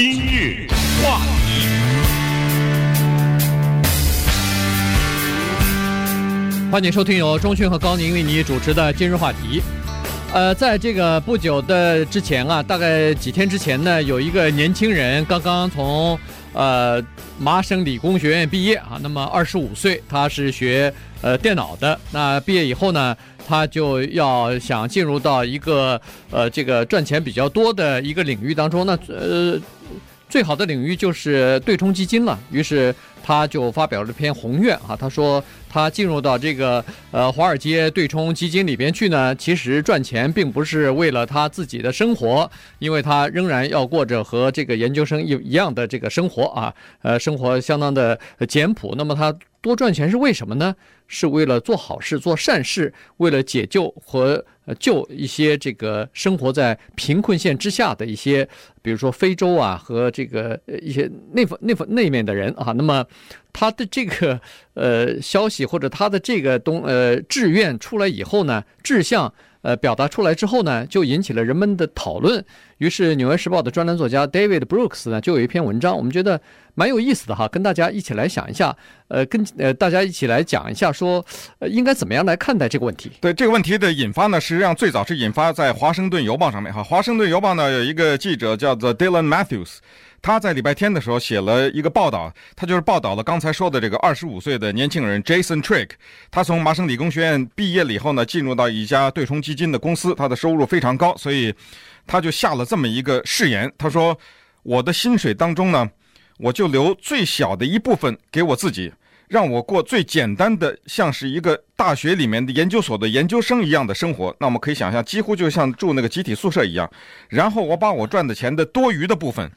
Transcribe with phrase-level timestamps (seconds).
[0.00, 0.64] 今日
[1.02, 1.66] 话题，
[6.70, 9.60] 欢迎收听由钟迅和高宁为你主持的今日话题。
[10.30, 16.18] 呃，在这个不久的之前啊，大概几天之前呢，有一个年轻人刚刚从
[16.52, 17.02] 呃
[17.38, 20.92] 麻省理工学院毕业啊，那么二十五岁，他是学
[21.22, 21.98] 呃电脑的。
[22.12, 26.00] 那毕业以后呢，他就要想进入到一个
[26.30, 28.86] 呃这个赚钱比较多的一个领域当中。
[28.86, 29.58] 那呃。
[30.30, 48.18] 最好的领域就是对冲基金了，于是他就发表了篇宏愿啊，他说他进入到这个呃华尔街对冲基金里边去呢，其实赚钱并不是为了他自己的生活，因为他仍然要过着和这个研究生一一样的这个生活啊，呃，生活相当的
[48.48, 48.94] 简朴。
[48.96, 50.74] 那么他多赚钱是为什么呢？
[51.06, 58.48] 是为了做好事、做善事，为了解救和就一些这个生活在贫困线之下的一些，
[58.82, 62.72] 比如说非洲啊和这个一些那方那方那面的人啊。
[62.72, 63.04] 那么
[63.52, 64.40] 他的这个
[64.74, 69.32] 呃消息或者他的这个东呃志愿出来以后呢，志向。
[69.68, 72.42] 呃，表达出来之后呢，就引起了人们的讨论。
[72.78, 76.40] 于是，《纽约时报》的专栏作家 David Brooks 呢，就有一篇文章，我们觉得
[76.74, 78.74] 蛮有意思的哈，跟大家一起来想一下，
[79.08, 81.22] 呃，跟呃大家一起来讲一下说，
[81.58, 83.12] 呃应该怎么样来看待这个问题。
[83.20, 89.80] 对这个问题的引发呢，实际上最早是引发在《华盛顿邮报》上面哈，《华盛顿邮报》呢有一个记者叫做 Dylan Matthews。
[90.20, 95.90] 他在礼拜天的时候写了一个报道，他就是报道了刚才说的这个二十五岁的年轻人 Jason Trigg。
[96.30, 101.54] 他从麻省理工学院毕业了以后呢，进入到一家对冲基金的公司，他的收入非常高，所以
[102.06, 103.72] 他就下了这么一个誓言。
[103.78, 104.18] 他说
[104.64, 105.88] ：“我的薪水当中呢，
[106.38, 108.92] 我就留最小的一部分给我自己，
[109.28, 114.34] 让我过最简单的，像是一个大学里面的研究所的研究生一样的生活。
[114.40, 116.90] 那我们可以想象，几乎就像住那个集体宿舍一样。
[117.28, 119.48] 然后我把我赚的钱的多余的部分。”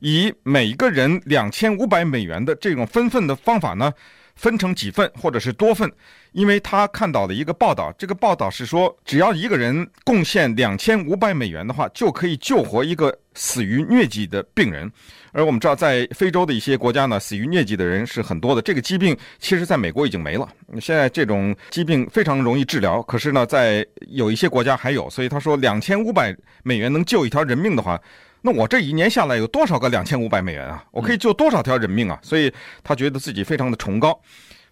[0.00, 3.92] 以每个人两千五百美元的这种分份的方法呢，
[4.36, 5.90] 分成几份或者是多份，
[6.32, 14.90] 因为他看到了一个报道，这个报道是说，只要一个人贡献两千五百美元的话，就可以救活一个死于疟疾的病人。
[15.32, 18.62] 而我们知道，在非洲的一些国家呢，死于疟疾的人是很多的。
[18.62, 20.48] 这个疾病其实在美国已经没了，
[20.80, 25.10] 现在这种疾病非常容易治疗，可是呢，在有一些国家还有。
[25.10, 28.00] 所以他说，两千五百美元能救一条人命的话。
[28.40, 30.84] 那我这一年下来有多少个两千五百美元啊？
[30.90, 32.18] 我可以救多少条人命啊？
[32.22, 32.52] 所以
[32.84, 34.18] 他觉得自己非常的崇高。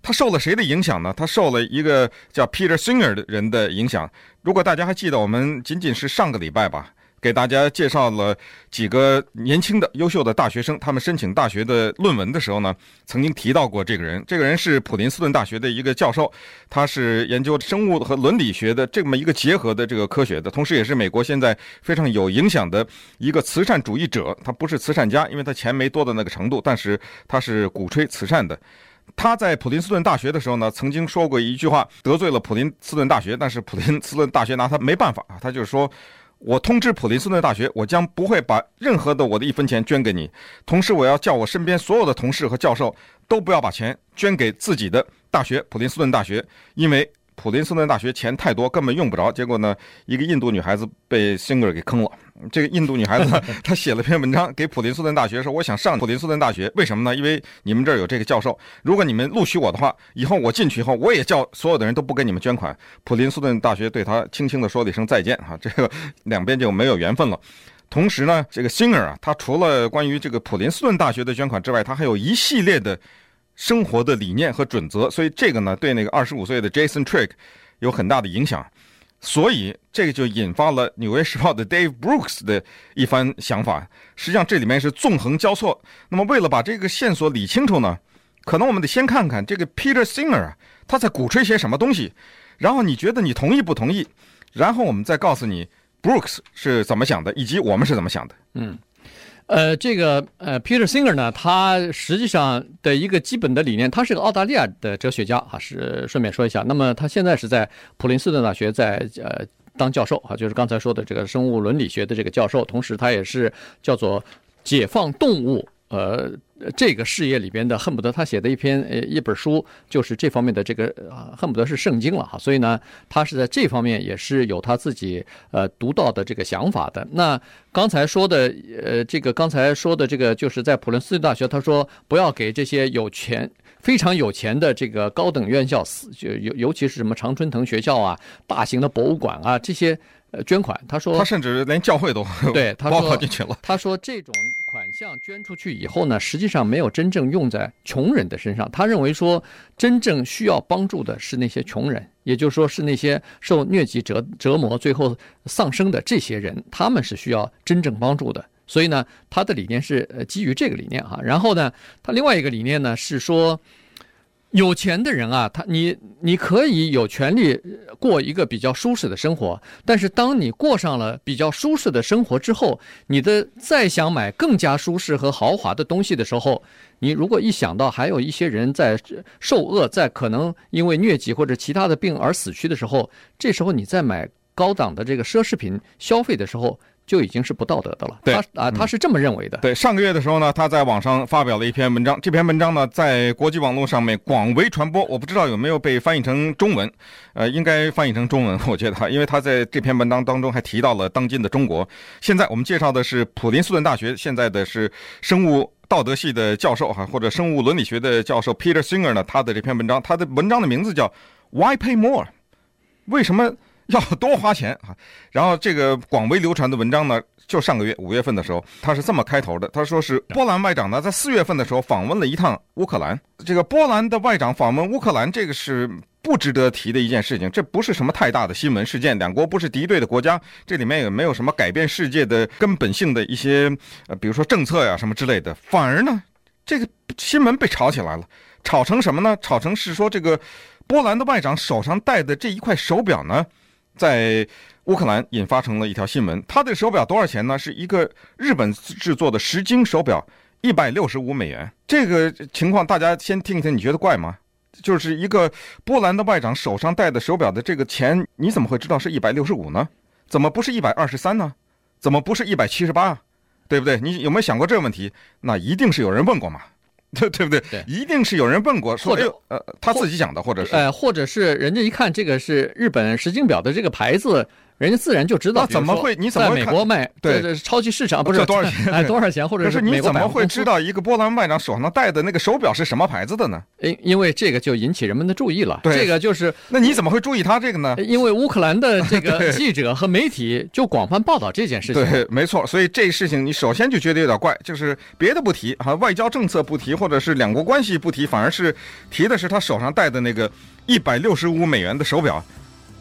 [0.02, 1.12] 他受了谁的影响呢？
[1.16, 4.08] 他受了一个叫 Peter Singer 的人的影响。
[4.42, 6.92] 如果大家还记得，我们仅仅是上个礼拜吧。
[7.20, 8.36] 给大家介绍了
[8.70, 14.22] 几个年轻的优秀的大学生，他们申请大学的论文的时候呢，曾经提到过这个人。
[14.26, 16.30] 这个人是普林斯顿大学的一个教授，
[16.68, 22.86] 他是研究生物和伦理学的这么一个结合的这个科学的，同时也是美国现在非常有影响的
[23.18, 24.36] 一个慈善主义者。
[24.44, 28.56] 他不是慈善家，因为他钱没多到那个程度，但是他是鼓吹慈善的。
[29.16, 35.90] 他在普林斯顿大学的时候呢，曾经说过一句话，得罪了普林斯顿大学，但是普林斯顿大学拿他没办法啊，他就是说。
[36.38, 40.30] 我通知普林斯顿大学，我将不会把任何的我的一分钱捐给你。
[40.64, 42.94] 同时，我要叫我身边所有的同事和教授
[43.26, 46.44] 都不要把钱捐给自己的大学——普林斯顿大学，
[46.74, 47.10] 因为。
[47.36, 49.30] 普林斯顿大学钱太多，根本用不着。
[49.30, 49.76] 结果呢，
[50.06, 52.10] 一个印度女孩子被辛格尔给坑了。
[52.50, 57.14] 这个印度女孩子， 她写了篇文章给普林斯顿大学说：“我想上普林斯顿大学，为什么呢？
[57.14, 58.58] 因为你们这儿有这个教授。
[58.82, 65.36] 如果你们录取我的话，以后我进去以后，我也叫所有的人都不给你们捐款。”普林斯顿大学对她轻轻地说了一声再见。
[65.38, 65.90] 哈，这个
[66.24, 67.38] 两边就没有缘分了。
[67.88, 72.98] 同时呢，这个辛格尔啊，他除了关于这个普林斯顿大学的捐款之外，他还有一系列的。
[73.56, 77.30] 生活的理念和准则，所以这个呢，对那个二十五岁的 Jason Trigg
[77.80, 78.64] 有很大的影响，
[79.20, 82.62] 所以这个就引发了《纽约时报》的 Dave Brooks 的
[82.94, 83.88] 一番想法。
[84.14, 85.82] 实际上这里面是纵横交错。
[86.10, 87.98] 那么为了把这个线索理清楚呢，
[88.44, 90.56] 可能我们得先看看这个 Peter Singer 啊，
[90.86, 92.12] 他在鼓吹些什么东西，
[92.58, 94.06] 然后你觉得你同意不同意？
[94.52, 95.66] 然后我们再告诉你
[96.02, 98.34] Brooks 是怎么想的，以及我们是怎么想的。
[98.54, 98.78] 嗯。
[99.46, 106.64] 呃，这个呃，Peter Singer 呢，他实际上的一个基本的理念，他是个澳大利亚的哲学家啊，是顺便说一下。
[106.66, 109.46] 那么他现在是在普林斯顿大学在呃
[109.76, 113.52] 当教授啊，就是刚才说的这个生物伦理学的这个教授，同时他也是
[113.82, 114.22] 叫做
[114.64, 116.32] 解放动物呃。
[116.74, 122.80] 这个事业里边的恨不得他写的一篇呃一本书就是这方面的这个啊恨不得是圣经了哈，所以呢，
[123.10, 127.06] 他是在这方面也是有他自己呃独到的这个想法的。
[127.12, 127.38] 那
[127.72, 128.50] 刚才说的
[128.82, 133.50] 呃这个刚才说的这个就是在普林斯顿大学，他说不要给这些有权
[133.86, 135.84] 非常有钱的这个高等院校，
[136.18, 139.96] 就尤尤其是什么常春藤学校啊、大型的博物馆啊这些。
[140.32, 140.78] 呃捐款。
[140.88, 143.56] 他说他甚至连教会都 对他包括进去了。
[143.62, 144.34] 他说这种
[144.66, 148.68] 款项捐出去以后呢，实际上没有真正用在穷人的身上。
[148.72, 149.40] 他认为说，
[149.78, 158.44] 真正需要帮助的是那些穷人，也就是说是那些受疟疾折折磨最后丧生的这些人，他们是需要真正帮助的。
[158.66, 161.20] 所以呢，他的理念是呃基于这个理念哈。
[161.22, 161.72] 然后呢，
[162.02, 163.60] 他另外一个理念呢是说。
[164.52, 167.60] 有钱的人啊，他你你可以有权利
[167.98, 176.62] 过一个比较舒适的生活，但是当你过上了比较舒适的生活之后，你的再想买更加舒适和豪华的东西的时候，
[177.00, 178.98] 你如果一想到还有一些人在
[179.40, 186.78] 受饿，在可能因为疟疾或者其他的病而死去的时候，这时候你再买高档的这个奢侈品消费的时候。
[187.06, 188.18] 就已经是不道德的了。
[188.24, 189.58] 对，他啊，他是这么认为的。
[189.58, 195.04] 对，上个月的时候呢，他在网上发表了一篇文章，这篇文章呢，在国际网络上面广为传播。
[195.04, 196.90] 我不知道有没有被翻译成中文，
[197.34, 201.88] 呃，应该翻译成中文， 我觉得，因为他在这篇文章当中还提到了当今的中国。
[202.20, 211.12] 现在我们介绍的是普林斯顿大学现在的是生物道德系的教授哈，或者生物伦理学的教授 Peter Singer 呢，他的这篇文章，他的文章的名字叫
[211.50, 212.26] Why Pay More？
[213.04, 213.54] 为什么？
[213.94, 214.94] 要多花钱啊！
[215.30, 223.18] 然后这个广为流传的文章呢，就上个月五月份的时候，他是这么开头的：他说是波兰外长呢，在四月份的时候访问了一趟乌克兰。
[223.44, 225.88] 这个波兰的外长访问乌克兰，这个是
[226.20, 229.16] 不值得提的一件事情，这不是什么太大的新闻事件。
[229.20, 233.70] 两国不是敌对的国家，这里面也没有什么改变世界的根本性的一些
[234.08, 235.54] 呃，比如说政策呀什么之类的。
[235.54, 236.20] 反而呢，
[236.64, 238.24] 这个新闻被炒起来了，
[238.64, 239.36] 炒成什么呢？
[239.40, 240.40] 炒成是说这个
[240.88, 243.46] 波兰的外长手上戴的这一块手表呢。
[243.96, 244.46] 在
[244.84, 247.58] 乌克兰引发成了一条新闻，他的手表多少钱呢？
[247.58, 250.24] 是一个日本制作的石精手表，
[250.60, 251.70] 一百六十五美元。
[251.86, 254.36] 这个情况大家先听一听，你觉得怪吗？
[254.82, 255.50] 就是一个
[255.84, 259.88] 波兰的外长手上戴的手表的这个钱，你怎么会知道是一百六十五呢？
[260.28, 261.54] 怎么不是一百二十三呢？
[261.98, 263.18] 怎么不是一百七十八？
[263.68, 263.98] 对不对？
[264.00, 265.10] 你有没有想过这个问题？
[265.40, 266.60] 那一定是有人问过嘛。
[267.18, 267.60] 对对不对？
[267.70, 274.46] 对，一定是有人问过，说或者呃，他自己讲的，或者是呃，或者是人家一看这个是日本石井表的这个牌子。
[274.78, 276.14] 人家自然就知道，怎么会？
[276.16, 277.10] 你怎么在美国卖？
[277.22, 278.86] 对，超级市场不是多少钱？
[278.92, 279.46] 哎，多少钱？
[279.48, 283.62] 或者是你怎么会知道一个波兰外长手上戴的那个手表是什么牌子的呢？
[283.80, 285.80] 因因为这个就引起人们的注意了。
[285.82, 286.52] 对，这个就是。
[286.68, 287.96] 那你怎么会注意他这个呢？
[287.98, 292.04] 因为乌克兰的 这个记者和媒体就广泛报道这件事情。
[292.10, 292.66] 对，没错。
[292.66, 298.76] 所以这事情你首先就觉得有点怪，就是别的不提哈，外交政策不提，或者是两国关系不提，反而是
[299.10, 300.50] 提的是他手上戴的那个
[300.84, 302.44] 一百六十五美元的手表。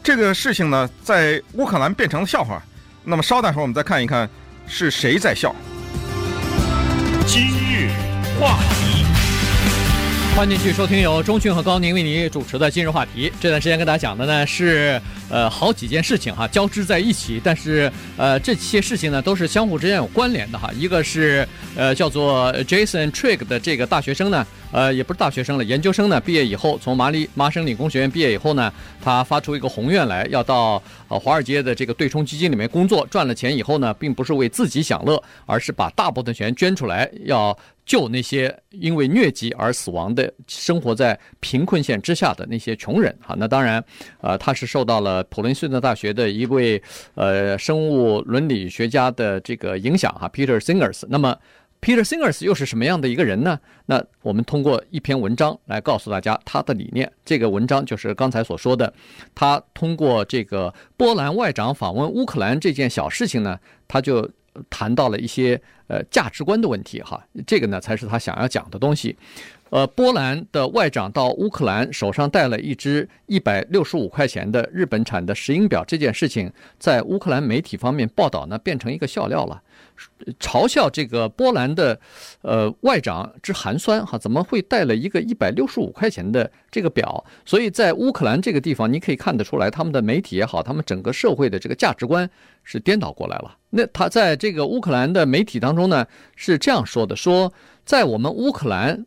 [0.06, 2.62] 这个事情呢，在乌克兰变成了笑话。
[3.02, 4.30] 那么稍待会儿，我们再看一看
[4.68, 5.52] 是谁在笑。
[7.26, 7.90] 今日
[8.38, 9.04] 话题，
[10.36, 13.32] 欢迎继续收听由钟迅和高宁为你主持的今日话题。
[13.40, 20.70] 这段时间跟大家讲的呢是呃好几件事情哈，交织在一起，但是呃这些事情呢都是相互之间有关联的哈。
[20.72, 21.44] 一个是
[21.74, 24.46] 呃叫做 Jason Trigg 的这个大学生呢。
[24.76, 26.20] 呃，也不是大学生了，研究生呢。
[26.20, 28.70] 毕业以后，从麻利麻省理工学院毕业以后呢，
[29.00, 33.06] 他发出一个宏愿来，要到呃华尔街的这个对冲基金里面工作。
[33.06, 37.56] 赚了钱以后呢，并不是为自己享乐，而是把大部分钱捐出来，要
[37.86, 43.16] 救那些因为疟疾而死亡的、生活在贫困线之下的那些穷人。
[43.22, 43.82] 哈，那当然，
[44.20, 46.82] 呃，他是受到了普林斯顿大学的一位
[47.14, 51.04] 呃生物伦理学家的这个影响哈，Peter Singers。
[51.08, 51.34] 那么。
[51.86, 53.60] Peter Singers 又是什么样的一个人呢？
[53.84, 57.08] 那我们通过一篇文章来告诉大家他的理念。
[57.24, 58.92] 这个文章就是刚才所说的，
[59.36, 64.28] 他通过这个波兰外长访问乌克兰这件小事情呢，他就
[64.68, 67.24] 谈到了一些呃价值观的问题哈。
[67.46, 69.16] 这个呢才是他想要讲的东西。
[69.70, 79.60] 呃，波兰的外长到乌克兰手上带了一只一百六十五块钱的日本产的石英表，这件事情在乌克兰媒体方面报道呢，变成一个笑料了。
[80.38, 81.98] 嘲笑这个波兰的
[82.42, 87.24] 呃外长之寒酸哈，怎么会带了一个一百六十五块钱的这个表？
[87.44, 92.28] 所以在乌克兰这个地方，你可以看得出来，他们的媒体也好，他们整个社会的这个价值观
[92.62, 93.56] 是颠倒过来了。
[93.70, 96.06] 那他在这个乌克兰的媒体当中呢，
[96.36, 97.52] 是这样说的：说
[97.84, 99.04] 在我们乌克兰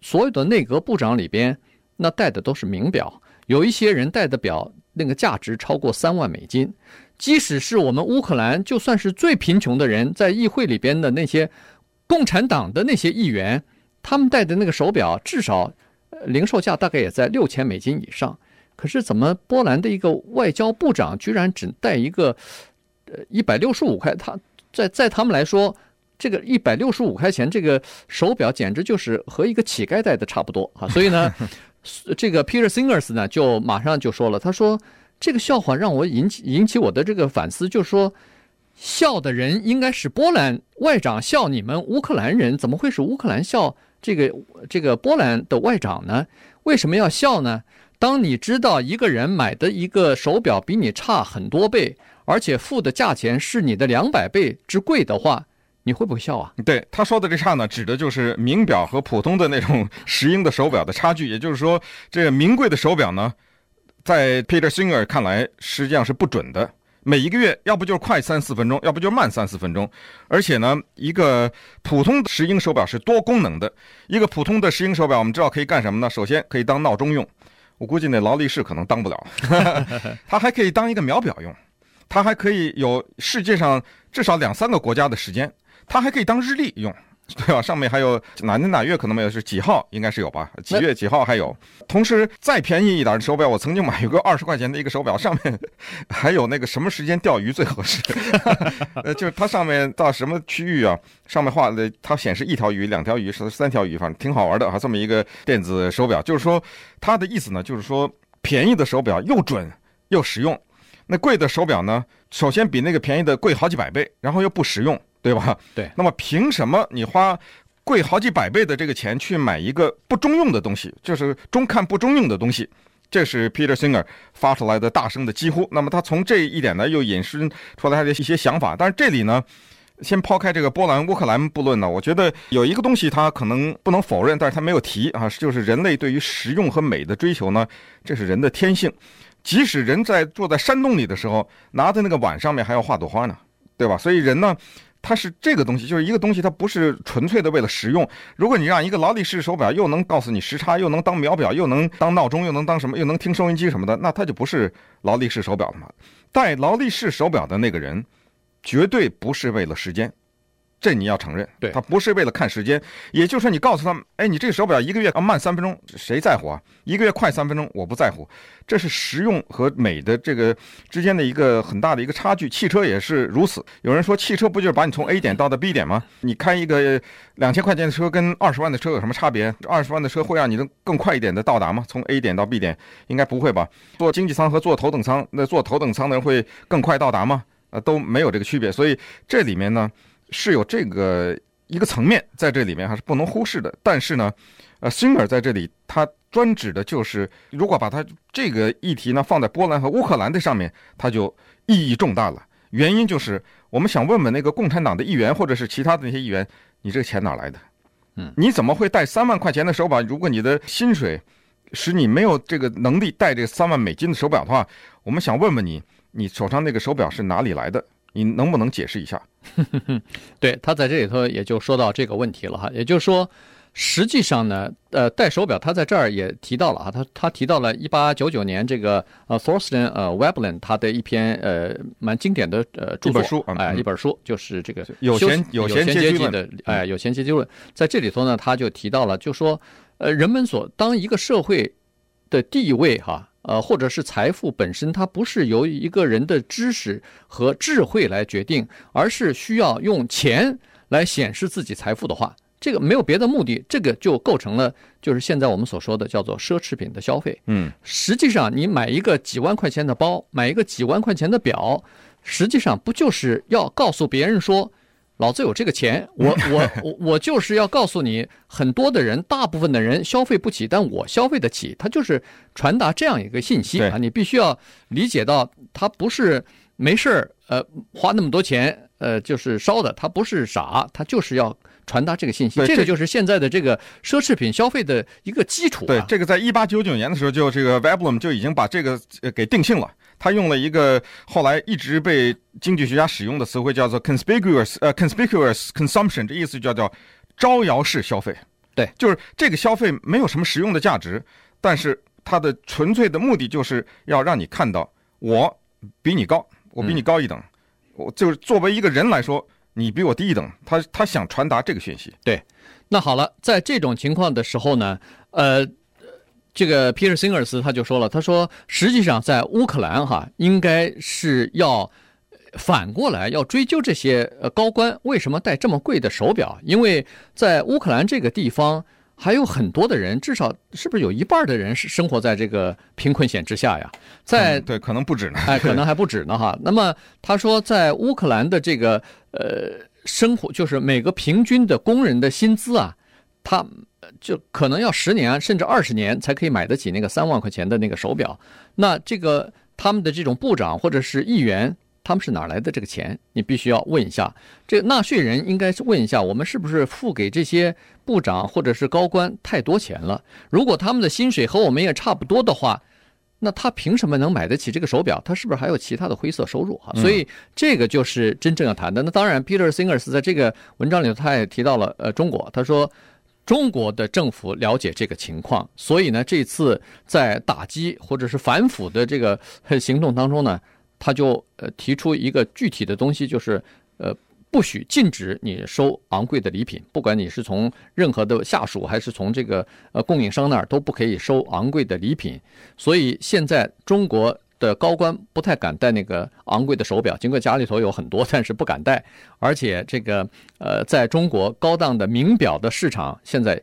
[0.00, 1.56] 所有的内阁部长里边，
[1.96, 6.72] 那戴的都是名表，有一些人戴的表那个价值超过三万美金。
[7.16, 11.48] 即使是我们乌克兰，就算是最贫穷的人，在议会里边的那些
[12.06, 13.62] 共产党的那些议员，
[14.02, 15.72] 他们戴的那个手表，至少
[16.26, 18.36] 零售价大概也在六千美金以上。
[18.76, 22.36] 可是怎么波兰的一个外交部长居然只戴一个
[23.06, 24.12] 呃一百六十五块？
[24.16, 24.36] 他
[24.72, 25.74] 在在他们来说，
[26.18, 30.88] 这个一百六十五块钱这个手表简直就是和一个乞丐戴的差不多啊！
[30.88, 31.32] 所以呢，
[32.16, 34.78] 这个 Peter Singers 呢就马上就说了，他说。
[35.20, 38.12] 这个笑话让我引起引起我的这个反思，就说，
[38.74, 44.34] 笑的人应该是波兰外长笑你们乌克兰人，怎么会是乌克兰笑这个
[44.68, 46.26] 这个波兰的外长呢？
[46.64, 47.62] 为什么要笑呢？
[47.98, 55.46] 当你知道一个人买的一个手表比你差很多倍，而且付的价钱是你的两百倍之贵的话，
[55.84, 56.52] 你会不会笑啊？
[56.64, 61.28] 对，他说的这差呢，指的就是名表和普通的那种石英的手表的差距。
[61.28, 63.32] 也就是说，这个名贵的手表呢，
[64.02, 66.68] 在 Peter Singer 看来实际上是不准的。
[67.06, 69.88] 每一个月要不就是快三四分钟，要不就慢三四分钟。
[70.26, 73.70] 而且呢，一个普通的石英手表是多功能的。
[74.06, 76.08] 一个普通的石英手表，我们知道可以干什么呢？
[76.08, 77.26] 首先可以当闹钟用。
[77.76, 79.26] 我估计那劳力士可能当不了，
[80.26, 81.54] 它还可以当一个秒表用，
[82.08, 85.52] 它还可以有世界上至少两三个国家的时间，
[85.86, 86.94] 它还可以当日历用。
[87.36, 87.62] 对吧？
[87.62, 90.50] 上面还有哪年哪月可能没有，是几号应该是有吧？
[90.62, 91.56] 几月几号还有。
[91.88, 95.58] 同时再便宜一点的手表，我曾经买过二十块钱的一个手表，上面
[96.10, 98.02] 还有那个什么时间钓鱼最合适。
[99.02, 104.78] 呃，就是它上面到什么区域啊，上面画的它显示一条鱼、两条鱼、是三条鱼，反正挺好玩的啊。
[104.78, 106.62] 这么一个电子手表，就是说
[107.00, 108.06] 它的意思呢，就是说
[108.42, 109.72] 便宜的手表又准
[110.08, 110.60] 又实用，
[111.06, 115.00] 那贵的手表呢，首先比那个便宜的贵好几百倍，然后又不实用。
[115.24, 115.56] 对吧？
[115.74, 115.90] 对。
[115.96, 117.36] 那么凭什么你花
[117.82, 120.94] 贵好几百倍的这个钱去买一个不中用的东西？
[121.02, 122.68] 就是中看不中用的东西。
[123.10, 124.04] 这是 Peter Singer
[124.34, 125.66] 发出来的大声的疾呼。
[125.70, 128.76] 那么他从这一点呢，又引申出来他的一些想法。
[128.76, 129.42] 但是这里呢，
[130.02, 137.66] 先抛开这个波兰乌克兰不论呢，我觉得有一个东西他可能不能否认，但是他没有提啊，就是人类对于实用和美的追求呢，
[138.04, 138.92] 这是人的天性。
[139.42, 143.36] 即使人在坐在山洞里的时候，拿在那个碗上面还要画朵花呢，
[143.76, 143.96] 对吧？
[143.96, 144.56] 所以人呢。
[145.06, 148.08] 它是这个东西，就是一个东西，它不是纯粹的为了实用。
[148.36, 155.86] 如果你让一个劳力士手表又能告诉你时差，又能当秒表，又能当闹钟，又能当什么，又能听收音机什么的，那它就不是劳力士手表了嘛。
[156.32, 158.02] 戴劳力士手表的那个人，
[158.62, 160.10] 绝对不是为了时间。
[160.84, 162.78] 这你要承认，对，他不是为了看时间，
[163.10, 166.60] 也就是说，你告诉他们，哎，你这个手表一个月啊慢三分钟，谁在乎啊？
[166.84, 168.28] 一个月快三分钟，我不在乎。
[168.66, 170.54] 这是实用和美的这个
[170.90, 172.50] 之间的一个很大的一个差距。
[172.50, 173.64] 汽车也是如此。
[173.80, 176.04] 有人说，汽车不就是把你从 A 点到的 B 点吗？
[176.20, 177.00] 你开一个
[177.36, 179.54] 两千块钱的车跟二十万的车有什么差别？
[179.66, 181.82] 二十万的车会让你能更快一点的到达吗？
[181.88, 182.76] 从 A 点到 B 点，
[183.06, 183.66] 应该不会吧？
[183.96, 187.42] 坐经济舱和坐头等舱，那坐头等舱的人会更快到达吗？
[187.70, 188.70] 呃，都没有这个区别。
[188.70, 189.90] 所以这里面呢。
[190.30, 194.32] 是有这个一个层面在这里面还是不能忽视的，但是呢，
[194.80, 201.34] 呃，Singer 在这里他专指的就是，如果把他这个议题呢放在波兰和乌克兰的上面，他就
[201.66, 202.42] 意义重大了。
[202.70, 206.46] 原因就是我们想问问那个共产党的议员或者是其他的那些议员，
[206.82, 207.58] 你这个钱哪来的？
[208.16, 210.02] 嗯，你怎么会带三万块钱的手表？
[210.02, 211.20] 如果你的薪水
[211.72, 214.66] 使你没有这个能力带这三万美金的手表的话，
[215.02, 217.84] 我们想问问你，你手上那个手表是哪里来的？
[218.12, 219.20] 你能不能解释一下？
[220.40, 223.28] 对，他在这里头也就说到这个问题了哈，也就是说，
[223.72, 239.60] 实际上呢，呃，戴手表他在这儿也提到了啊，他他提到了一八九九年这个呃 Thorstein 呃 Weblen 他的一篇呃蛮经典的呃著作书，哎、呃，一本书就是这个有钱有闲阶级的哎有闲阶级论，在这里头呢，他就提到了，就说
[239.98, 241.74] 呃人们所当一个社会
[242.30, 243.28] 的地位哈。
[243.44, 250.58] 呃，或者是财富本身，它不是由一个人的知识和智慧来决定，而是需要用钱
[250.88, 257.38] 来显示自己财富的话，这个没有别的目的，这个就构成了就是现在我们所说的叫做奢侈品的消费。
[257.46, 261.84] 嗯，实际上你买一个几万块钱的包，买一个几万块钱的表，
[262.22, 264.72] 实际上不就是要告诉别人说，
[265.24, 272.22] 老子有这个钱，我我 我我就是要告诉你，很多的人，大部分的人消费不起，但我消费得起，他就是
[272.54, 273.96] 传达这样一个信息啊！
[273.96, 276.44] 你必须要理解到，他不是
[276.76, 277.64] 没事儿，呃，
[277.94, 282.60] 花那么多钱，呃，就是烧的，他不是傻，他就是要传达这个信息。
[282.66, 285.88] 这个就是现在的这个奢侈品消费的一个基础啊。
[285.88, 289.00] 对，这个在一八九九年的时候，就这个 Veblen 就已经把这个
[289.34, 289.90] 给定性了。
[290.18, 296.92] 他用了一个后来一直被经济学家使用的词汇，叫做 conspicuous 呃 conspicuous consumption，这意思就叫做
[297.36, 298.34] 招摇式消费。
[298.74, 301.22] 对，就是这个消费没有什么实用的价值，
[301.60, 305.60] 但是它的纯粹的目的就是要让你看到我
[306.02, 307.44] 比你高，我比你高一等，嗯、
[307.94, 310.50] 我就是作为一个人来说，你比我低一等。
[310.64, 312.14] 他他想传达这个讯息。
[312.24, 312.42] 对，
[312.88, 314.98] 那好了，在这种情况的时候呢，
[315.30, 315.66] 呃。
[316.54, 321.90] 这个 Peter Singers 他就说了，他说实际上在乌克兰哈，应该是要
[322.52, 328.84] 反过来要追究这些呃高官为什么戴这么贵的手表，因为在乌克兰这个地方
[329.16, 333.90] 还有很多的人，至少是不是有一半的人是生活在这个贫困线之下呀？
[334.24, 336.56] 在、嗯、对，可能不止呢，哎，可能还不止呢哈。
[336.62, 339.72] 那么他说，在乌克兰的这个呃
[340.04, 342.96] 生活，就是每个平均的工人的薪资啊，
[343.44, 343.64] 他
[344.20, 348.36] 就可能要十年甚至二十年才可以买得起那个三万块钱的那个手表。
[348.74, 351.76] 那这个他们的这种部长或者是议员。
[352.06, 353.18] 他们是哪来的这个钱？
[353.32, 354.30] 你必须要问一下。
[354.68, 357.74] 这个纳税人应该是问一下，我们是不是付给这些
[358.04, 360.22] 部长或者是高官太多钱了？
[360.50, 362.78] 如果他们的薪水和我们也差不多的话，
[363.38, 365.18] 那他凭什么能买得起这个手表？
[365.24, 366.76] 他是不是还有其他的灰色收入？
[366.76, 369.02] 哈，所以这个就是真正要谈的。
[369.02, 372.92] 那当然，Peter Singers 在这个文章里头他也提到了呃中国，他说
[373.44, 379.38] 中国的政府了解这个情况，所以呢，这次在打击或者是反腐的这个
[379.80, 380.60] 行动当中呢。
[380.96, 383.62] 他就呃提出一个具体的东西，就是
[383.98, 384.14] 呃
[384.50, 392.40] 不许禁止你收昂贵的礼品，不管你是从任何的下属还是从这个呃供应商那儿都不可以收昂贵的礼品。
[392.78, 399.04] 所以现在中国的高官不太敢戴那个昂贵的手表，尽管家里头有很多，但是不敢戴。
[399.38, 400.26] 而且这个
[400.58, 403.60] 呃在中国高档的名表的市场现在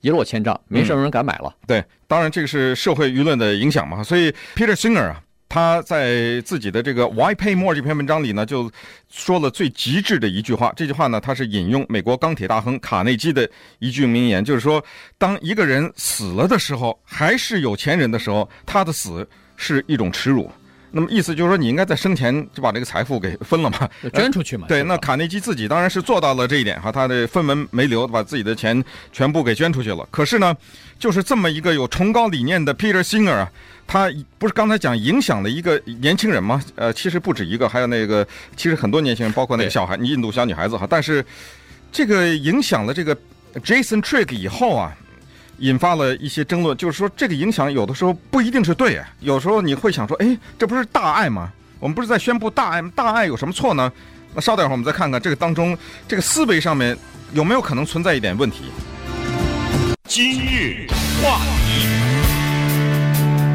[0.00, 1.54] 一落千丈，没什么人敢买了。
[1.62, 4.02] 嗯、对，当然这个是社会舆论的影响嘛。
[4.02, 5.22] 所以 Peter Singer 啊。
[5.52, 8.70] 他在自己的这个 Why Pay More 这篇文章里呢，就
[9.10, 10.72] 说了最极致的一句话。
[10.76, 14.80] 这句话呢，他是引用美国钢铁大亨卡内基的一句名言，就是说，
[15.18, 19.28] 当一个人死了的时候，还是有钱人的时候，他的死
[19.60, 20.50] 是一种耻辱。
[20.92, 24.66] 那么意思就是说，你应该在生前就把这个财富给分了嘛， 捐出去嘛。
[24.66, 30.04] 对，那卡内基自己当然是做到了这一点哈，他的分文没留，把自己的钱全部给捐出去了。
[30.10, 30.56] 可是呢，
[30.98, 33.52] 就是这么一个有崇高理念的 Peter Singer 啊，
[33.86, 36.60] 他不是刚才讲影响了一个年轻人吗？
[36.74, 38.26] 呃，其实不止一个，还有那个
[38.56, 40.84] 其实很多年轻人，包括那个小孩，印度小女孩子哈。
[40.90, 41.24] 但是
[41.92, 43.16] 这个影响了这个
[43.62, 44.92] Jason Trigg 以后啊。
[45.60, 51.50] 引发了一些争论，就是说这个影响有的时候不一定是对，有时候你会想说，哎，这不是大爱吗？
[51.78, 52.90] 我们不是在宣布大爱吗？
[52.94, 53.90] 大爱有什么错呢？
[54.34, 55.76] 那稍等一会儿，我们再看看这个当中
[56.06, 56.96] 这个思维上面
[57.32, 58.64] 有没有可能存在一点问题。
[60.04, 60.86] 今日
[61.22, 61.69] 话题。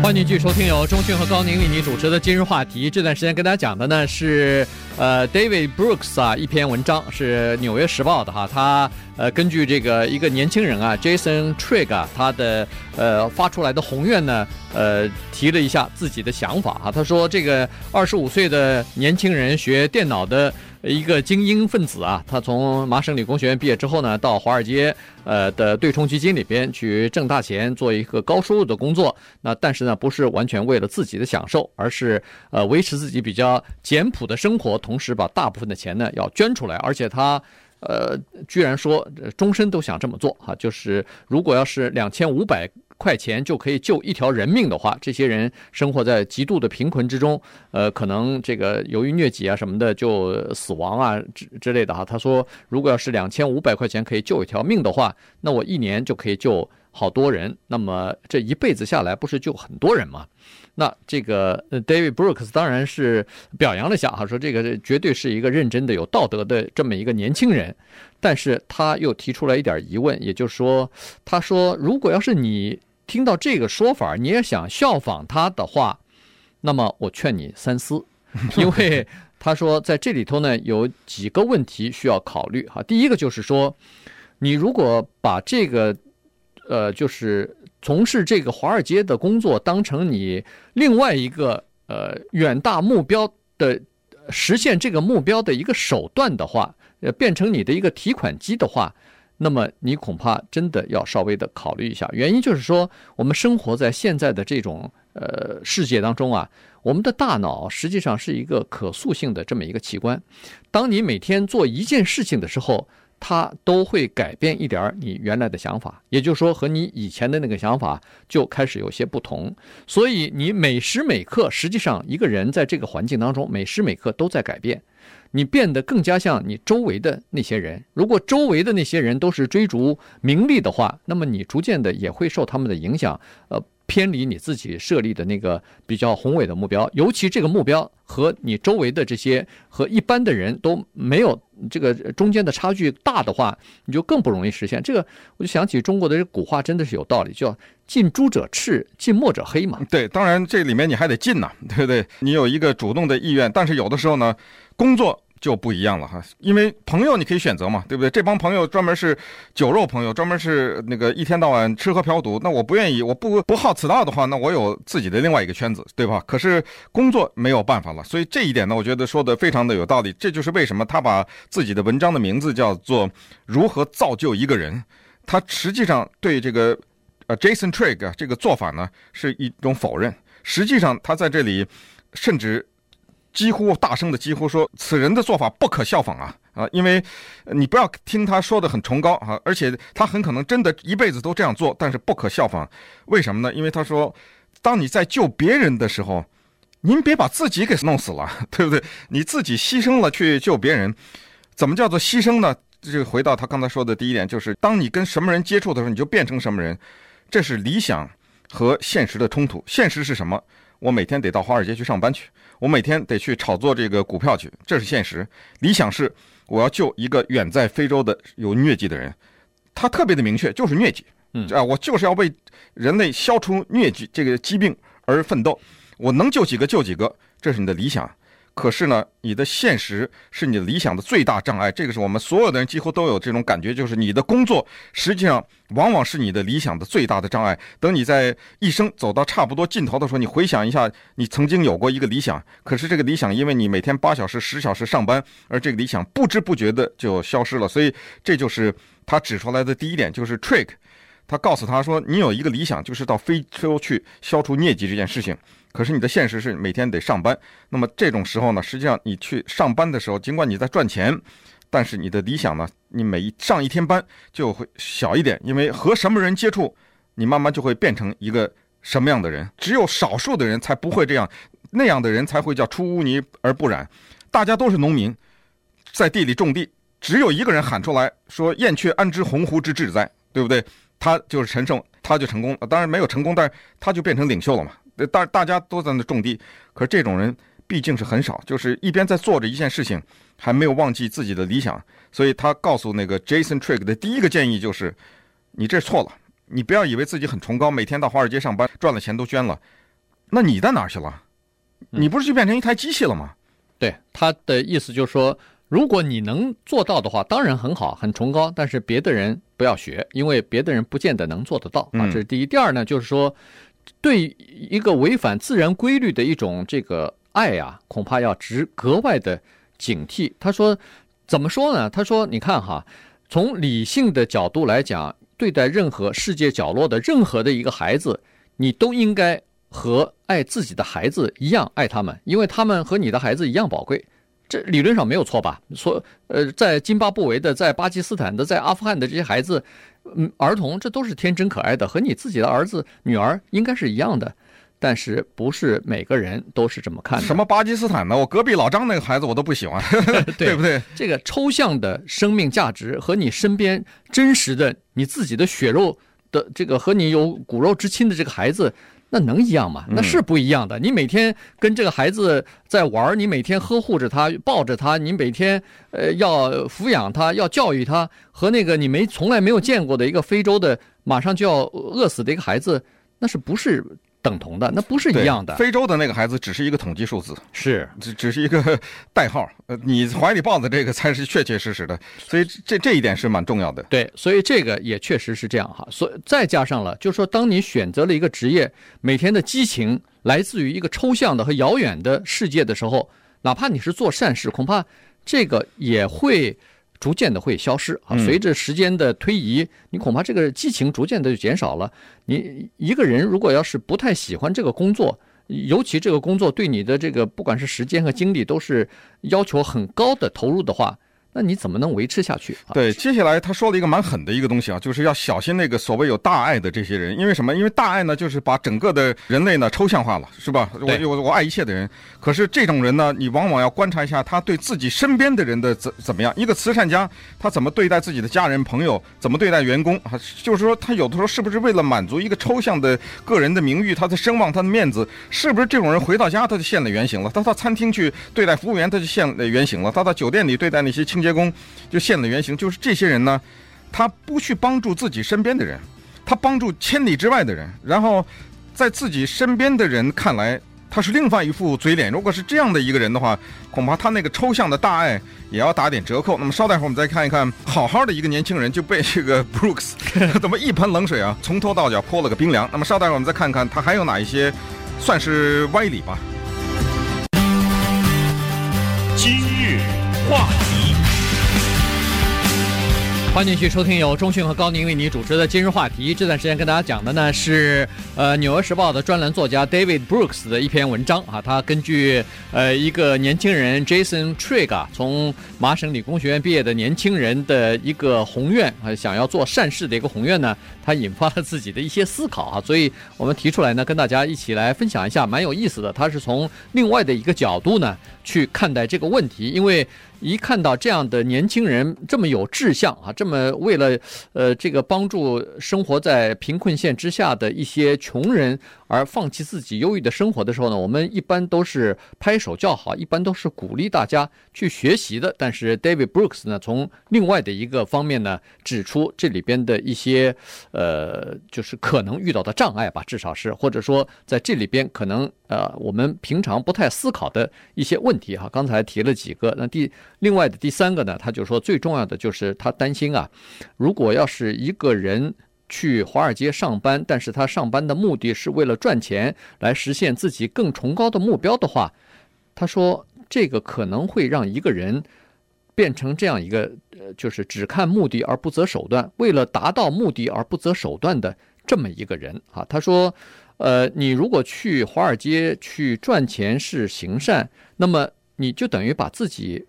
[0.01, 2.89] 欢迎继续收听由钟迅和高宁为你主持的今日话题。
[2.89, 4.65] 这段时间跟大家讲的呢是，
[4.97, 8.47] 呃，David Brooks 啊一篇文章，是《纽约时报》的哈。
[8.51, 16.91] 他呃根据这个一个年轻人啊，Jason Trigg 啊，他的呃发出来的宏愿呢，呃提了一下自己的想法哈。
[16.91, 20.53] 他说这个二十五岁的年轻人学电脑的。
[20.87, 29.15] 一个精英分子啊，他从麻省理工学院毕业之后呢，到华尔街呃的对冲基金里边去挣大钱，做一个高收入的工作。
[29.41, 32.21] 那但是呢，不是完全为了自己的享受，而是
[32.51, 36.75] 呃维持自己比较简朴的生活，同时把大部分的钱呢要捐出来。
[36.77, 37.41] 而且他
[37.79, 38.15] 呃
[38.47, 42.69] 居然说终身都想这么做哈，就是如果要是两千五百。
[42.97, 52.05] 块钱就可以救一条人命的话，这些人生活在极度的贫困之中，呃，可能这个由于疟疾啊什么的就死亡啊之之类的哈。
[52.05, 57.57] 他说，如果要是两千五百块钱可以救一条命的话，那我一年就可以救好多人。
[57.67, 60.25] 那么这一辈子下来，不是救很多人吗？
[60.75, 63.25] 那这个 David Brooks 当然是
[63.57, 67.75] 表扬了一下哈，说这个绝对是一个认真的、有道德的这么一个年轻人。
[68.19, 70.89] 但是他又提出了一点疑问，也就是说，
[71.23, 75.99] 他说如果要是你听到这个说法，你也想效仿他的话，
[76.61, 78.03] 那么我劝你三思，
[78.57, 79.07] 因为
[79.39, 82.81] 他说在这里头呢有几个问题需要考虑哈。
[82.83, 83.77] 第一个就是说，
[84.39, 85.95] 你如果把这个
[86.67, 87.55] 呃就是
[87.85, 90.43] 从事这个华尔街的工作当成你
[90.73, 93.79] 另外一个呃远大目标的
[94.29, 96.73] 实现这个目标的一个手段的话。
[97.01, 98.91] 呃，变成你的一个提款机的话，
[99.37, 102.09] 那么你恐怕真的要稍微的考虑一下。
[102.13, 106.49] 原因就是说，我们生活在现在的这种呃世界当中啊，
[106.81, 110.19] 我们的大脑实际上是一个可塑性的这么一个器官。
[110.71, 112.87] 当你每天做一件事情的时候，
[113.19, 117.99] 它都会改变一点你原来的想法，也就是说，和你以前的那个想法
[118.29, 119.55] 就开始有些不同。
[119.87, 124.81] 所以你每时每刻，实际上一个人在这个环境当中，每时每刻都在改变。
[125.31, 127.83] 你变得更加像你周围的那些人。
[127.93, 136.89] 如果周围的那些人都是追逐名利的话，那么你逐渐的也会受他们的影响，呃，偏离你自己设立的那个比较宏伟的目标。
[136.93, 144.81] 尤其这个目标和你周围的这些和一般的人都没有这个中间的差距大的话，你就更不容易实现。
[144.81, 145.05] 这个
[145.37, 149.79] 我就想起中国的这古话，真的是有道理，叫“近朱者赤，近墨者黑”嘛。
[149.89, 152.05] 对，当然这里面你还得近呐，对不对？
[152.19, 154.35] 你有一个主动的意愿，但是有的时候呢。
[154.77, 158.09] 工作就不一样了哈，因为朋友你可以选择嘛，对不对？
[158.09, 159.15] 这帮朋友专门是
[159.53, 166.23] 酒肉朋友，专门是那个一天到晚吃喝嫖赌，那我不愿意，我不不好此道的话，那我有自己的另外一个圈子，对吧？
[166.25, 170.11] 可是工作没有办法了，所以这一点呢，我觉得说的非常的有道理。
[170.17, 173.07] 这就是为什么他把自己的文章的名字叫做
[173.45, 174.73] 《如何造就一个人》，
[175.25, 176.75] 他实际上对这个
[177.27, 180.15] 呃 Jason Trigg 这个做法呢是一种否认。
[180.43, 181.65] 实际上他在这里
[182.13, 182.65] 甚至。
[183.35, 186.67] 几乎大声的几乎说，此人的做法不可效仿啊啊！
[186.71, 187.03] 因为，
[187.51, 192.67] 你不要听他说的很崇高啊，而且他很可能真的一辈子都这样做，但是不可效仿。
[193.07, 193.53] 为什么呢？
[193.53, 194.15] 因为他说，
[194.61, 196.25] 当你在救别人的时候，
[196.81, 198.81] 您别把自己给弄死了， 对不对？
[199.09, 200.95] 你自己牺牲了去救别人，
[201.53, 202.55] 怎么叫做牺牲呢？
[202.81, 206.77] 这回到他刚才说的第一点，就是当你跟什么人接触的时候，你就变成什么人，
[207.29, 208.09] 这是理想
[208.49, 209.61] 和现实的冲突。
[209.67, 210.41] 现实是什么？
[210.79, 212.29] 我每天得到华尔街去上班去。
[212.59, 215.27] 我每天得去炒作这个股票去，这是现实。
[215.59, 216.13] 理想是
[216.47, 219.13] 我要救一个远在非洲的有疟疾的人，
[219.73, 221.05] 他特别的明确，就是疟疾。
[221.33, 222.31] 嗯啊，我就是要为
[222.73, 225.59] 人类消除疟疾这个疾病而奋斗，
[225.97, 228.09] 我能救几个救几个，这是你的理想。
[228.55, 231.69] 可是呢，你的现实是你理想的最大障碍。
[231.69, 237.59] 这个是我们所有的人几乎都有这种感觉，就是你的工作实际上往往是你的理想的最大的障碍。
[237.81, 247.67] 等你在一生走到差不多尽头的时候，你回想一下，你曾经有过一个理想，可是这个理想因为你每天八小时、十小时上班，而这个理想不知不觉的就消失了。
[247.67, 248.73] 所以这就是
[249.05, 250.69] 他指出来的第一点，就是 trick
[251.27, 255.35] 他告诉他说，你有一个理想，就是到非洲去消除疟疾这件事情。
[255.71, 257.37] 可是你的现实是每天得上班，
[257.69, 261.19] 那么这种时候呢，实际上你去上班的时候，尽管你在赚钱，
[261.69, 266.73] 但是你的理想呢，你每一上一天班就会小一点，因为和什么人接触，
[267.15, 268.49] 你慢慢就会变成一个
[268.81, 269.49] 什么样的人。
[269.57, 271.29] 只有少数的人才不会这样，
[271.71, 273.89] 那样的人才会叫出污泥而不染。
[274.31, 275.13] 大家都是农民，
[275.91, 276.69] 在地里种地，
[277.01, 280.63] 只有一个人喊出来说“燕雀安知鸿鹄之志哉”，对不对？
[280.99, 282.67] 他就是陈胜，他就成功了。
[282.67, 284.71] 当然没有成功，但是他就变成领袖了嘛。
[285.11, 286.39] 大大家都在那种地，
[286.73, 287.35] 可是这种人
[287.67, 290.01] 毕竟是很少，就是一边在做着一件事情，
[290.37, 291.81] 还没有忘记自己的理想。
[292.11, 294.95] 所以他告诉那个 Jason Trigg 的第一个建议就是：
[295.51, 296.11] 你这错了，
[296.45, 299.59] 你不要以为自己很崇高，每天到华尔街上班赚了钱都捐了，
[300.29, 301.23] 那你在哪儿去了？
[301.89, 303.31] 你不是就变成一台机器了吗？
[303.33, 303.37] 嗯、
[303.77, 312.05] 对，他的意思就是说，如果你能做到的话，当然很好，很崇高，但是别的人不要学，因为别的人不见得能做得到啊。
[312.05, 312.45] 这是第一。
[312.45, 313.35] 第二呢，就是说。
[314.01, 319.39] 对一个违反自然规律的一种这个爱呀，恐怕要值格外的
[319.77, 320.33] 警惕。
[320.39, 320.75] 他说
[321.27, 321.87] ：“怎么说呢？
[321.87, 322.83] 他说，你看哈，
[323.29, 328.19] 从理性的角度来讲，对待任何世界角落的任何的一个孩子，
[328.55, 334.03] 你都应该和爱自己的孩子一样爱他们，因为他们和你的孩子一样宝贵。”
[334.47, 335.59] 这理论上没有错吧？
[335.75, 339.63] 说，呃，在津巴布韦的、在巴基斯坦的、在阿富汗的这些孩子，
[340.15, 344.33] 嗯，儿童，这都是天真可爱的，和你自己的儿子、女儿应该是一样的。
[344.77, 347.25] 但是不是每个人都是这么看的。
[347.25, 348.15] 什么巴基斯坦的？
[348.15, 349.81] 我隔壁老张那个孩子我都不喜欢，
[350.37, 350.79] 对，对不对？
[350.93, 355.97] 这个抽象的生命价值和你身边真实的你自己的血肉
[356.29, 358.71] 的这个和你有骨肉之亲的这个孩子。
[359.15, 359.85] 那能一样吗？
[359.87, 360.77] 那是不一样的。
[360.77, 372.83] 你每天跟这个孩子在玩，你每天呵护着他，抱着他，你每天呃要抚养他，要教育他，和那个你没从来没有见过的一个非洲的马上就要饿死的一个孩子，
[373.17, 373.81] 那是不是？
[374.25, 375.55] 等同的，那不是一样的。
[375.55, 378.77] 非洲的那个孩子只是一个统计数字，是只只是一个
[379.13, 379.47] 代号。
[379.67, 383.83] 呃， 你怀里抱的这个才是确确实实的，所以这这一点是蛮重要的。
[383.83, 385.87] 对，所以这个也确实是这样哈。
[385.91, 393.07] 所以再加上了，就是说，当你选择了一个职业，每天的激情来自于一个抽象的和遥远的世界的时候，
[393.43, 394.83] 哪怕你是做善事，恐怕
[395.23, 396.57] 这个也会。
[396.99, 398.17] 逐渐的会消失啊！
[398.17, 401.91] 随着时间的推移，你恐怕这个激情逐渐的就减少了。
[402.25, 408.87] 你一个人如果要是不太喜欢这个工作，尤其这个工作对你的这个不管是时间和精力都是
[409.21, 410.97] 要求很高的投入的话。
[411.37, 412.57] 那你怎么能维持下去？
[412.73, 417.53] 对，接下来他说了一个蛮狠的一个东西啊，就是要小心那个所谓有大爱的这些人，因为什么？
[417.53, 420.69] 因为大爱呢，就是把整个的人类呢抽象化了，是吧？
[420.79, 421.89] 我我我爱一切的人，
[422.21, 426.31] 可是这种人呢，你往往要观察一下他对自己身边的人的怎怎么样。
[426.37, 430.13] 一个慈善家，他怎么对待自己的家人朋友，怎么对待员工啊？
[430.41, 437.29] 就是说，他有的时候是不是为了满足一个抽象的个人的名誉，他的声望，他的面子，是不是这种人回到家他就现了原形了？
[437.33, 439.91] 他到餐厅去对待服务员，他就现了原形了？
[439.91, 441.51] 他到酒店里对待那些清洁工
[441.89, 443.41] 就现了原形，就是这些人呢，
[443.91, 445.79] 他不去帮助自己身边的人，
[446.23, 448.23] 他帮助千里之外的人，然后
[448.75, 450.59] 在自己身边的人看来，
[450.89, 452.11] 他是另外一副嘴脸。
[452.11, 453.37] 如果是这样的一个人的话，
[453.71, 456.37] 恐怕他那个抽象的大爱也要打点折扣。
[456.37, 459.93] 那么稍待会儿我们再看一看，好好的一个年轻人就被这个 Brooks
[460.39, 462.69] 怎么一盆冷水啊，从头到脚泼了个冰凉。
[462.71, 464.53] 那么稍待会儿我们再看看他还有哪一些
[464.99, 466.17] 算是歪理吧。
[469.17, 469.79] 今日
[470.29, 470.74] 话题。
[473.35, 476.13] 欢迎继续收听由中讯和高宁为你主持的今日话题。
[476.13, 481.41] 这段时间跟大家讲的呢是，呃，《纽约时报》的专栏作家 David Brooks 的一篇文章啊。
[481.41, 492.63] 他根据呃一个年轻人 Jason Trigg 啊，从麻省理工学院毕业的年轻人的一个宏愿啊，想要做善事的一个宏愿呢，他引发了自己的一些思考啊。
[492.65, 495.91] 所以我们提出来呢，跟大家一起来分享一下，蛮有意思的。
[495.91, 499.85] 他是从另外的一个角度呢去看待这个问题，因为。
[500.19, 503.97] 一看到这样的年轻人这么有志向啊，这么为了
[504.33, 515.33] 呃这个帮助生活在贫困线之下的一些穷人而放弃自己忧郁的生活的时候呢，我们一般都是拍手叫好，一般都是鼓励大家去学习的。
[515.37, 520.35] 但是 David Brooks 呢，从另外的一个方面呢，指出这里边的一些
[520.71, 528.47] 呃，就是可能遇到的障碍吧，至少是或者说在这里边可能呃我们平常不太思考的一些问题哈。
[528.51, 533.29] 刚才提了几个，那第另外的第三个呢，他就说最重要的就是他担心啊，
[533.77, 535.33] 如果要是一个人。
[535.67, 541.91] 去华尔街上班，但是他上班的目的是为了赚钱，来实现自己更崇高的目标的话，
[542.53, 545.01] 他说这个可能会让一个人
[545.73, 552.65] 变成这样一个，呃，就是只看目的而不择手段，为了达到目的而不择手段的这么一个人啊。
[552.69, 553.13] 他说，
[553.57, 559.65] 呃，你如果去华尔街去赚钱是行善，那么你就等于把自己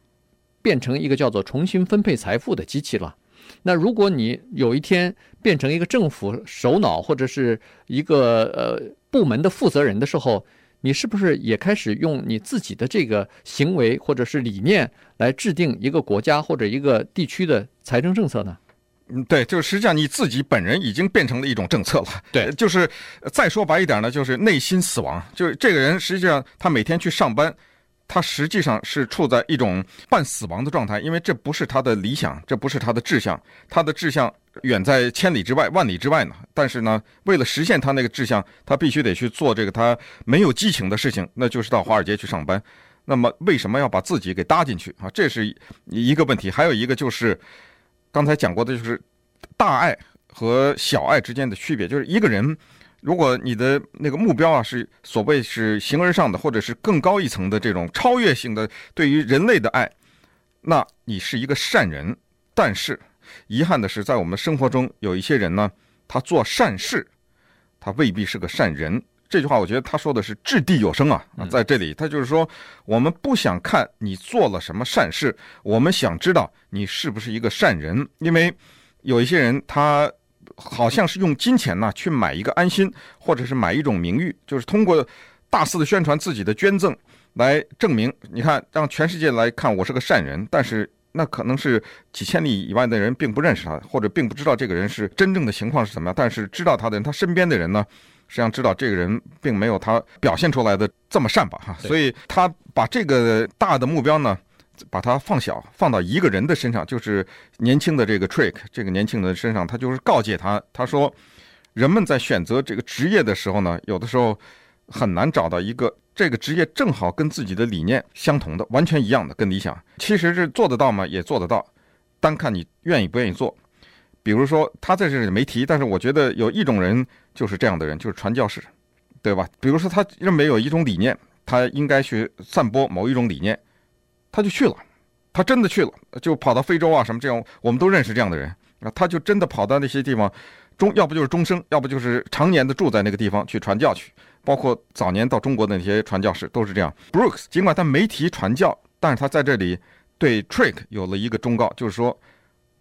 [0.60, 3.16] 变成一个叫做重新分配财富的机器了。
[3.62, 10.44] 那如果你有一天变成一个政府首脑或者是一个呃部门的负责人的时候，
[10.80, 18.56] 你是不是也开始用你自己的这个行为或者是理念来制定一个国家或者一个地区的财政政策呢？
[19.08, 22.06] 嗯，对，就是实际上你自己本人已经变成了一种政策了。
[22.32, 22.88] 对，就是
[23.32, 25.22] 再说白一点呢，就是内心死亡。
[25.34, 27.54] 就是这个人实际上他每天去上班。
[28.08, 36.34] 他实际上是处在一种半死亡的状态，因为这不是他的理想，这不是他的志向，他的志向远在千里之外、万里之外呢。
[36.54, 42.62] 但是呢，为了实现他那个志向，他必须得去做这个他没有激情的事情，那就是到华尔街去上班。
[43.04, 45.10] 那么，为什么要把自己给搭进去啊？
[45.12, 45.54] 这是
[45.86, 46.50] 一个问题。
[46.50, 47.38] 还有一个就是
[48.12, 49.00] 刚才讲过的，就是
[49.56, 49.96] 大爱
[50.32, 52.56] 和小爱之间的区别，就是一个人。
[53.02, 59.88] 如果你的那个目标啊是所谓是形而上的，或者是更高一层的这种超越性的对于人类的爱，
[60.62, 62.16] 那你是一个善人。
[62.52, 62.98] 但是
[63.46, 65.70] 遗憾的是，在我们生活中有一些人呢，
[66.08, 67.06] 他做善事，
[67.78, 69.00] 他未必是个善人。
[69.28, 72.48] 这句话我觉得他说的是掷地有声啊啊，在这里他就是说，
[72.86, 78.52] 我们不想看你做了什么善事，我们想知道你是不是一个善人，因为
[79.02, 80.10] 有一些人他。
[80.56, 85.06] 好像是用金钱呢去买一个安心，或者是买一种名誉，就是通过
[85.50, 86.96] 大肆的宣传自己的捐赠
[87.34, 90.46] 来证明，你看让全世界来看我是个善人。
[90.50, 96.14] 但是那可能是几千里以外的人并不认识他，或者并不知道这个人是真正的情况是怎么样。
[96.16, 97.84] 但是知道他的人，他身边的人呢，
[98.26, 101.58] 实际上知道这个人并没有他表现出来的这么善吧？
[101.64, 104.36] 哈，所以他把这个大的目标呢。
[104.90, 107.26] 把它放小，放到一个人的身上，就是
[107.58, 111.12] 年轻的这个 Trick，这个年轻人身上，他就是告诫他，他说，
[111.74, 114.38] 人们在选择这个职业的时候呢，有的时候
[114.88, 119.78] 很难找到一个这个职业正好跟自己的理念相同的，完全一样的，跟理想。
[119.98, 121.06] 其实是做得到吗？
[121.06, 121.64] 也做得到，
[122.20, 123.54] 单看你愿意不愿意做。
[124.22, 128.60] 比如说他在这里没提，但是我觉得有一种人就是这样的人，就是传教士，
[129.22, 129.48] 对吧？
[129.60, 133.56] 比如说他认为有一种理念，他应该去散播某一种理念。
[134.36, 134.76] 他就去了，
[135.32, 138.92] 他真的去了，就跑到非洲啊什么这样，我们都认识这样的人啊。
[138.94, 140.30] 他就真的跑到那些地方，
[140.76, 144.12] 终要不就是终生，要不就是常年的住在那个地方去传教去。
[144.44, 146.94] 包括早年到中国的那些传教士都是这样。
[147.12, 149.78] Brooks 尽管他没提传教，但是他在这里
[150.18, 152.14] 对 Trick 有了一个忠告，就是说，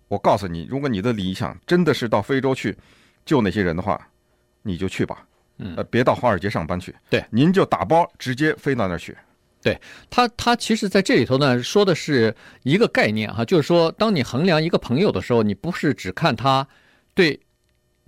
[0.09, 2.75] 我告诉你，如果你的理想真的是到非洲去
[3.23, 3.97] 救那些人的话，
[4.61, 5.25] 你就去吧，
[5.77, 6.93] 呃，别到华尔街上班去。
[7.09, 9.15] 对，您就打包直接飞到那儿去。
[9.65, 16.67] 对他，他其实在这里头呢，说的是一个概念哈，就是说，当你衡量一个朋友的时候，你不是只看他
[17.15, 17.39] 对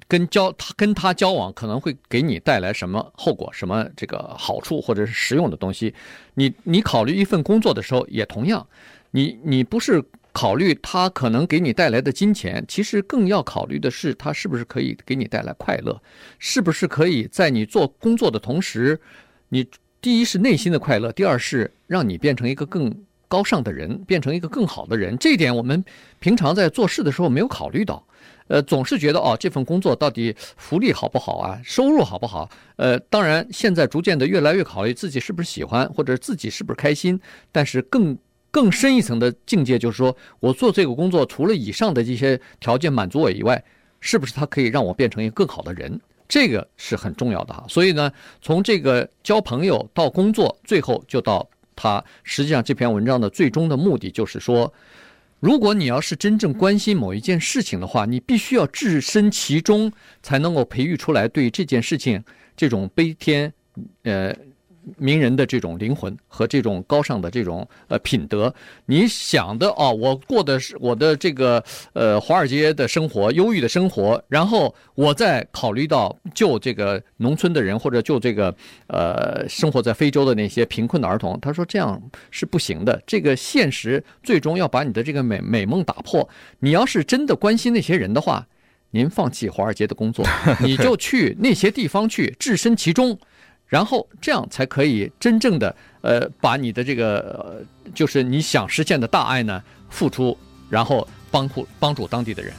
[0.08, 5.92] 跟交他跟他交往可能会给你带来什么后果、什么这个好处或者是实用的东西，
[6.36, 8.64] 你你考虑一份工作的时候也同样，
[9.10, 16.00] 你你不是考虑他可能给你带来的金钱，其实更要考虑的是他是不是可以给你带来快乐，
[16.38, 19.02] 是不是可以在你做工作的同时，
[19.50, 19.68] 你。
[20.00, 22.94] 第一是内心的快乐，第二是让你变成一个更
[23.28, 25.18] 高尚的人，变成一个更好的人。
[25.18, 25.84] 这一点我们
[26.20, 28.02] 平常在做事的时候没有考虑到，
[28.48, 32.50] 呃，总是觉得哦，这份工作到底福利好不好啊，收入好不好？
[32.78, 37.20] 呃，当然现在逐渐的越来越考虑自己是不是喜欢，或者自己是不是开心。
[37.52, 38.18] 但是更
[38.52, 43.62] 更深一层的境界就是说，我做这个工作，除了以上的这些条件满足我以外，
[44.00, 46.00] 是不是它可以让我变成一个更好的人？
[46.28, 47.66] 这个是很重要的哈。
[47.68, 48.12] 所以呢，
[48.42, 54.74] 从这个交朋友到工作，最后就到他实际上这篇文章的最终的目的就是说，
[55.40, 62.24] 如果你要是真正关心某一件事情的话，你必须要置身其中，才能够培育出来对这件事情
[62.56, 63.54] 这种悲天，
[64.04, 64.36] 呃。
[64.96, 68.54] 名人的这种灵魂和这种高尚的这种呃品德，
[68.86, 78.56] 你想的哦，我过的是我的这个呃华尔街的生活，忧郁的生活，然后我再考虑到救这个农村的人或者救这个
[78.88, 86.28] 呃生活在非洲的那些贫困的儿童，他说这样是不行的，这个现实最终要把你的这个美美梦打破。
[86.60, 88.48] 你要是真的关心那些人的话，
[88.92, 90.26] 您放弃华尔街的工作，
[90.62, 93.18] 你就去那些地方去置身其中。
[93.68, 97.62] 然后这样才可以真正的呃，把你的这个，
[97.94, 100.38] 就是你想实现的大爱呢付出，
[100.70, 102.54] 然后帮助帮助当地的人。